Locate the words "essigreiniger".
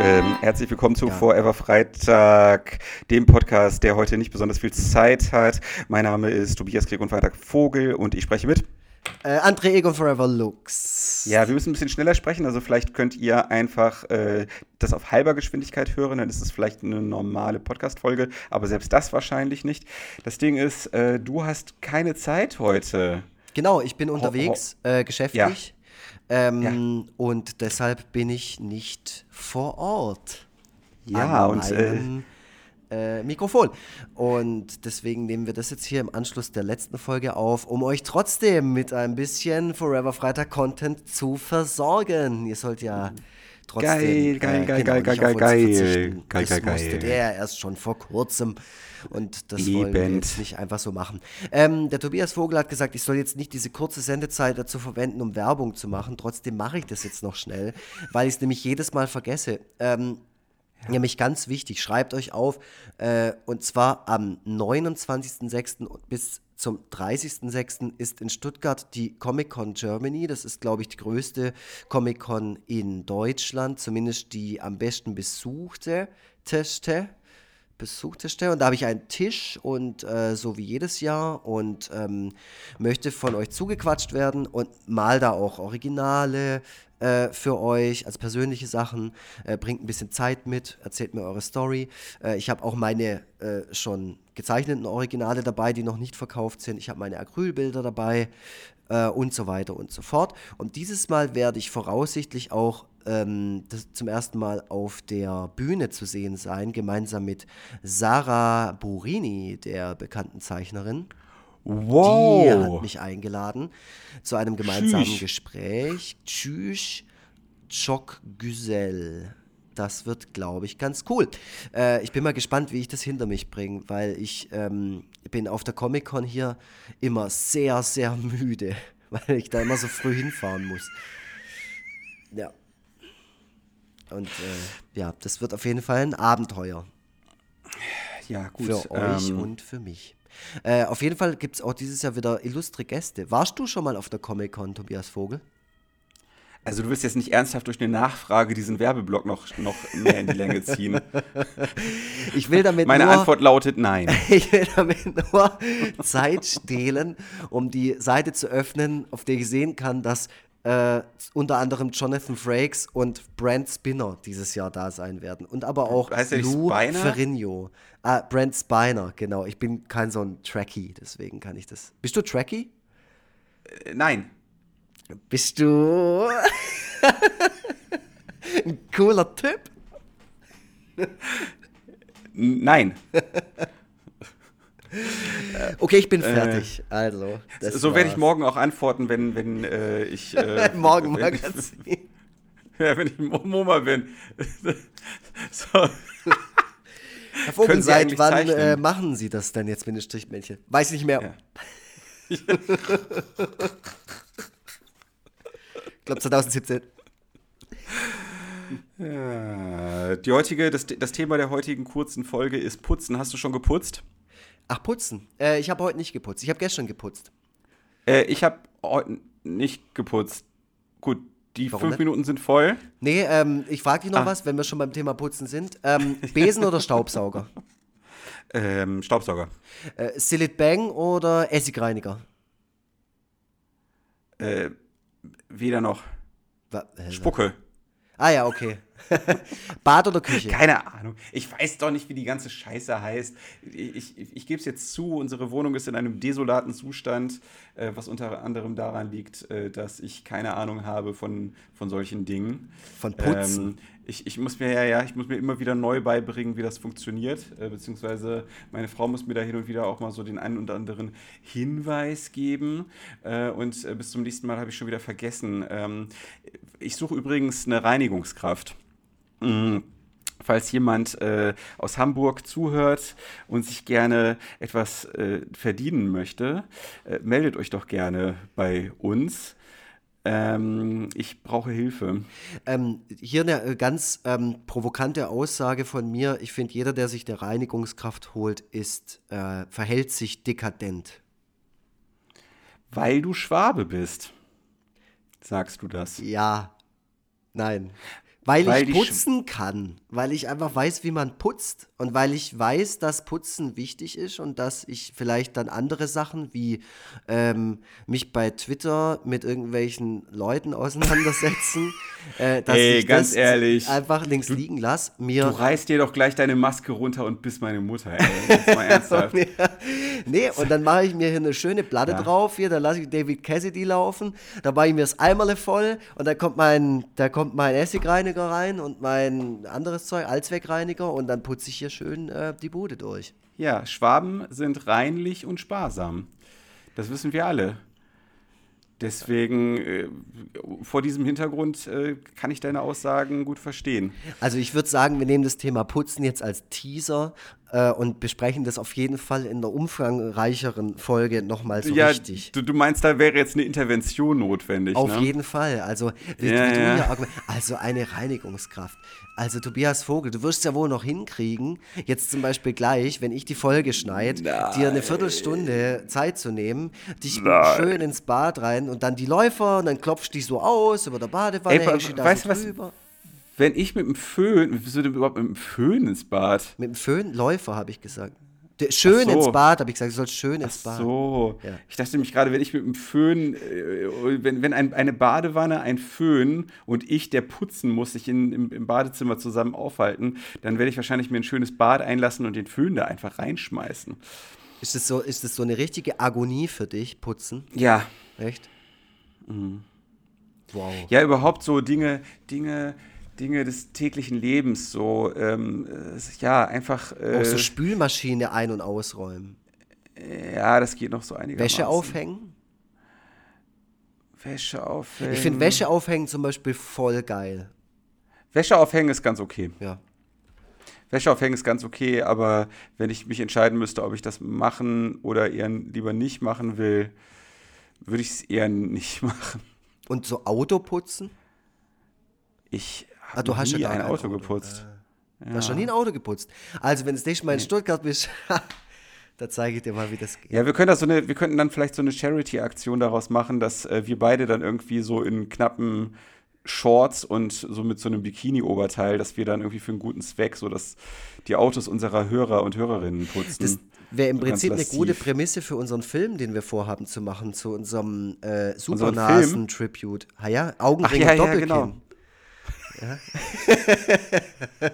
231.52-232.18, 327.74-328.18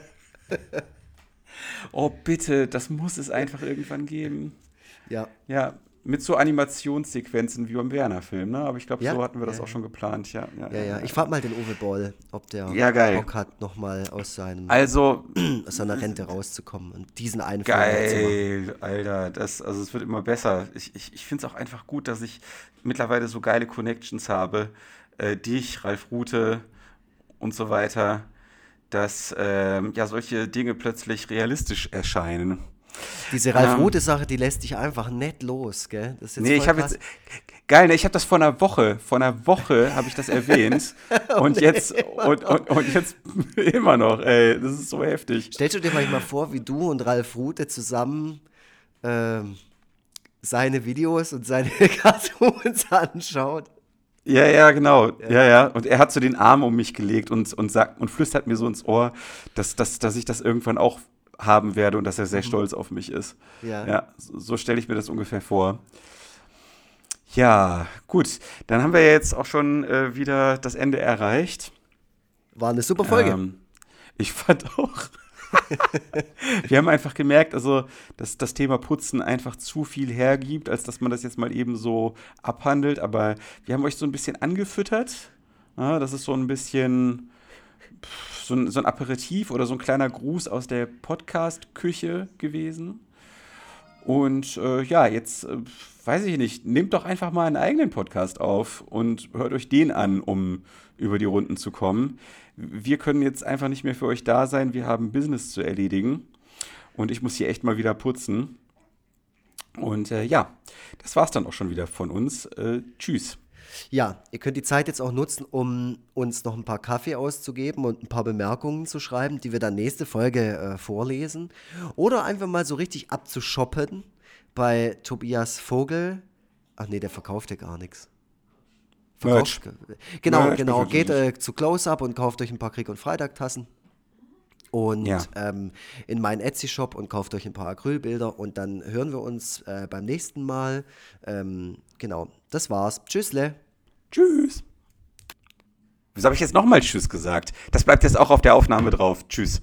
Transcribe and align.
oh, 1.92 2.10
bitte, 2.10 2.68
das 2.68 2.90
muss 2.90 3.18
es 3.18 3.30
einfach 3.30 3.62
irgendwann 3.62 4.06
geben. 4.06 4.54
Ja. 5.08 5.28
Ja, 5.48 5.74
mit 6.04 6.22
so 6.22 6.36
Animationssequenzen 6.36 7.68
wie 7.68 7.74
beim 7.74 7.90
Werner-Film, 7.90 8.50
ne? 8.50 8.58
Aber 8.58 8.76
ich 8.76 8.86
glaube, 8.86 9.02
ja? 9.02 9.14
so 9.14 9.22
hatten 9.22 9.40
wir 9.40 9.46
das 9.46 9.56
ja, 9.56 9.64
auch 9.64 9.68
schon 9.68 9.82
geplant, 9.82 10.32
ja. 10.34 10.46
Ja, 10.58 10.70
ja. 10.70 11.00
Ich 11.02 11.12
frage 11.12 11.30
mal 11.30 11.40
den 11.40 11.52
Uwe 11.52 11.74
Boll, 11.80 12.12
ob 12.30 12.48
der. 12.50 12.74
Bock 13.16 13.34
hat, 13.34 13.60
nochmal 13.60 14.06
aus, 14.10 14.38
also, 14.68 15.24
aus 15.66 15.76
seiner 15.76 16.00
Rente 16.00 16.24
rauszukommen 16.24 16.92
und 16.92 17.18
diesen 17.18 17.40
einen 17.40 17.64
Geil, 17.64 18.66
zu 18.66 18.72
machen. 18.72 18.82
Alter. 18.82 19.30
Das, 19.30 19.62
also 19.62 19.80
es 19.80 19.94
wird 19.94 20.02
immer 20.02 20.20
besser. 20.20 20.68
Ich, 20.74 20.94
ich, 20.94 21.14
ich 21.14 21.24
finde 21.24 21.46
es 21.46 21.52
auch 21.52 21.56
einfach 21.56 21.86
gut, 21.86 22.06
dass 22.06 22.20
ich 22.20 22.40
mittlerweile 22.82 23.26
so 23.26 23.40
geile 23.40 23.66
Connections 23.66 24.28
habe. 24.28 24.68
Äh, 25.16 25.36
dich, 25.36 25.84
Ralf 25.84 26.08
Rute, 26.10 26.60
und 27.44 27.54
so 27.54 27.68
weiter, 27.68 28.24
dass 28.88 29.34
ähm, 29.38 29.92
ja 29.94 30.06
solche 30.06 30.48
Dinge 30.48 30.74
plötzlich 30.74 31.28
realistisch 31.28 31.90
erscheinen. 31.92 32.58
Diese 33.32 33.54
Ralf 33.54 33.78
ähm, 33.78 34.26
die 34.26 34.36
lässt 34.36 34.62
dich 34.62 34.76
einfach 34.76 35.10
nett 35.10 35.42
los, 35.42 35.88
gell? 35.88 36.16
Das 36.20 36.36
nee, 36.38 36.54
ich 36.54 36.68
habe 36.68 36.80
jetzt 36.80 36.98
geil, 37.66 37.88
ne, 37.88 37.94
ich 37.94 38.04
habe 38.04 38.12
das 38.12 38.24
vor 38.24 38.38
einer 38.38 38.58
Woche, 38.60 38.98
vor 38.98 39.18
einer 39.18 39.46
Woche 39.46 39.94
habe 39.94 40.08
ich 40.08 40.14
das 40.14 40.28
erwähnt 40.30 40.94
und, 41.36 41.40
und 41.40 41.60
jetzt 41.60 41.92
und, 41.92 42.44
und, 42.44 42.70
und, 42.70 42.94
jetzt 42.94 43.16
immer 43.56 43.98
noch, 43.98 44.20
ey, 44.20 44.58
das 44.58 44.72
ist 44.72 44.88
so 44.88 45.04
heftig. 45.04 45.50
Stellst 45.52 45.76
du 45.76 45.80
dir 45.80 45.92
mal 45.92 46.20
vor, 46.20 46.52
wie 46.52 46.60
du 46.60 46.90
und 46.90 47.04
Ralf 47.04 47.36
Rute 47.36 47.66
zusammen 47.66 48.40
ähm, 49.02 49.56
seine 50.40 50.84
Videos 50.86 51.34
und 51.34 51.46
seine 51.46 51.68
Cartoons 52.00 52.90
anschaut? 52.90 53.70
Ja, 54.24 54.46
ja, 54.46 54.70
genau. 54.70 55.12
Ja. 55.28 55.44
ja. 55.44 55.66
Und 55.66 55.86
er 55.86 55.98
hat 55.98 56.12
so 56.12 56.20
den 56.20 56.34
Arm 56.34 56.62
um 56.62 56.74
mich 56.74 56.94
gelegt 56.94 57.30
und, 57.30 57.52
und, 57.52 57.70
sagt, 57.70 58.00
und 58.00 58.10
flüstert 58.10 58.46
mir 58.46 58.56
so 58.56 58.66
ins 58.66 58.84
Ohr, 58.84 59.12
dass, 59.54 59.76
dass, 59.76 59.98
dass 59.98 60.16
ich 60.16 60.24
das 60.24 60.40
irgendwann 60.40 60.78
auch 60.78 60.98
haben 61.38 61.76
werde 61.76 61.98
und 61.98 62.04
dass 62.04 62.18
er 62.18 62.26
sehr 62.26 62.40
mhm. 62.40 62.46
stolz 62.46 62.72
auf 62.72 62.90
mich 62.90 63.12
ist. 63.12 63.36
Ja. 63.62 63.86
Ja, 63.86 64.08
so, 64.16 64.38
so 64.38 64.56
stelle 64.56 64.78
ich 64.78 64.88
mir 64.88 64.94
das 64.94 65.08
ungefähr 65.08 65.40
vor. 65.40 65.80
Ja, 67.34 67.86
gut. 68.06 68.38
Dann 68.66 68.82
haben 68.82 68.92
wir 68.92 69.04
jetzt 69.04 69.34
auch 69.34 69.46
schon 69.46 69.84
äh, 69.84 70.14
wieder 70.14 70.56
das 70.58 70.74
Ende 70.74 71.00
erreicht. 71.00 71.72
War 72.54 72.70
eine 72.70 72.82
super 72.82 73.04
Folge. 73.04 73.30
Ähm, 73.30 73.58
ich 74.16 74.32
fand 74.32 74.78
auch. 74.78 75.08
wir 76.68 76.78
haben 76.78 76.88
einfach 76.88 77.14
gemerkt, 77.14 77.54
also, 77.54 77.84
dass 78.16 78.36
das 78.38 78.54
Thema 78.54 78.78
Putzen 78.78 79.22
einfach 79.22 79.56
zu 79.56 79.84
viel 79.84 80.12
hergibt, 80.12 80.68
als 80.68 80.82
dass 80.82 81.00
man 81.00 81.10
das 81.10 81.22
jetzt 81.22 81.38
mal 81.38 81.54
eben 81.54 81.76
so 81.76 82.14
abhandelt. 82.42 82.98
Aber 82.98 83.34
wir 83.64 83.74
haben 83.74 83.84
euch 83.84 83.96
so 83.96 84.06
ein 84.06 84.12
bisschen 84.12 84.40
angefüttert. 84.40 85.30
Ja, 85.76 85.98
das 85.98 86.12
ist 86.12 86.24
so 86.24 86.32
ein 86.32 86.46
bisschen 86.46 87.30
so 88.44 88.54
ein, 88.54 88.70
so 88.70 88.80
ein 88.80 88.86
Aperitif 88.86 89.50
oder 89.50 89.66
so 89.66 89.74
ein 89.74 89.78
kleiner 89.78 90.08
Gruß 90.08 90.48
aus 90.48 90.66
der 90.66 90.86
Podcast-Küche 90.86 92.28
gewesen. 92.38 93.00
Und 94.04 94.56
äh, 94.56 94.82
ja, 94.82 95.06
jetzt 95.06 95.44
äh, 95.44 95.56
weiß 96.04 96.24
ich 96.24 96.36
nicht, 96.38 96.66
nehmt 96.66 96.92
doch 96.92 97.04
einfach 97.04 97.32
mal 97.32 97.46
einen 97.46 97.56
eigenen 97.56 97.90
Podcast 97.90 98.40
auf 98.40 98.82
und 98.82 99.30
hört 99.32 99.52
euch 99.52 99.68
den 99.68 99.90
an, 99.90 100.20
um 100.20 100.62
über 100.96 101.18
die 101.18 101.24
Runden 101.24 101.56
zu 101.56 101.70
kommen 101.70 102.18
wir 102.56 102.98
können 102.98 103.22
jetzt 103.22 103.44
einfach 103.44 103.68
nicht 103.68 103.84
mehr 103.84 103.94
für 103.94 104.06
euch 104.06 104.24
da 104.24 104.46
sein, 104.46 104.74
wir 104.74 104.86
haben 104.86 105.12
Business 105.12 105.50
zu 105.50 105.62
erledigen 105.62 106.26
und 106.96 107.10
ich 107.10 107.22
muss 107.22 107.36
hier 107.36 107.48
echt 107.48 107.64
mal 107.64 107.76
wieder 107.76 107.94
putzen. 107.94 108.58
Und 109.76 110.12
äh, 110.12 110.22
ja, 110.22 110.56
das 111.02 111.16
war's 111.16 111.32
dann 111.32 111.46
auch 111.46 111.52
schon 111.52 111.70
wieder 111.70 111.88
von 111.88 112.10
uns. 112.10 112.46
Äh, 112.46 112.82
tschüss. 112.98 113.38
Ja, 113.90 114.22
ihr 114.30 114.38
könnt 114.38 114.56
die 114.56 114.62
Zeit 114.62 114.88
jetzt 114.88 115.00
auch 115.00 115.12
nutzen, 115.12 115.44
um 115.50 115.98
uns 116.14 116.44
noch 116.44 116.54
ein 116.54 116.64
paar 116.64 116.78
Kaffee 116.78 117.14
auszugeben 117.14 117.84
und 117.84 118.02
ein 118.02 118.08
paar 118.08 118.24
Bemerkungen 118.24 118.86
zu 118.86 119.00
schreiben, 119.00 119.40
die 119.40 119.52
wir 119.52 119.58
dann 119.58 119.74
nächste 119.74 120.06
Folge 120.06 120.56
äh, 120.56 120.78
vorlesen. 120.78 121.50
Oder 121.96 122.24
einfach 122.24 122.46
mal 122.46 122.64
so 122.64 122.74
richtig 122.74 123.10
abzushoppen 123.10 124.04
bei 124.54 124.96
Tobias 125.02 125.58
Vogel. 125.58 126.22
Ach 126.76 126.88
nee, 126.88 127.00
der 127.00 127.10
verkauft 127.10 127.50
ja 127.50 127.56
gar 127.56 127.78
nichts. 127.78 128.08
verkauft, 129.62 130.22
genau, 130.22 130.42
Merch, 130.44 130.56
genau, 130.56 130.84
geht 130.84 131.10
äh, 131.10 131.34
zu 131.34 131.52
Close-Up 131.52 132.02
und 132.02 132.14
kauft 132.14 132.42
euch 132.42 132.50
ein 132.50 132.58
paar 132.58 132.70
Krieg- 132.70 132.88
und 132.88 132.98
Freitag-Tassen 132.98 133.66
und 134.74 135.06
ja. 135.06 135.22
ähm, 135.36 135.70
in 136.08 136.20
meinen 136.20 136.40
Etsy-Shop 136.40 136.96
und 136.96 137.08
kauft 137.08 137.32
euch 137.36 137.46
ein 137.46 137.52
paar 137.52 137.68
Acrylbilder 137.68 138.40
und 138.40 138.58
dann 138.58 138.82
hören 138.84 139.12
wir 139.12 139.20
uns 139.20 139.62
äh, 139.62 139.86
beim 139.88 140.04
nächsten 140.04 140.42
Mal. 140.42 140.84
Ähm, 141.24 141.78
genau, 141.98 142.26
das 142.54 142.70
war's. 142.70 143.02
Tschüssle. 143.06 143.54
Tschüss. 144.10 144.62
Wieso 146.14 146.26
habe 146.26 146.34
ich 146.34 146.40
jetzt 146.40 146.54
nochmal 146.54 146.80
Tschüss 146.80 147.08
gesagt? 147.08 147.52
Das 147.72 147.84
bleibt 147.84 148.04
jetzt 148.04 148.18
auch 148.18 148.30
auf 148.30 148.40
der 148.40 148.54
Aufnahme 148.54 148.90
drauf. 148.90 149.26
Tschüss. 149.28 149.60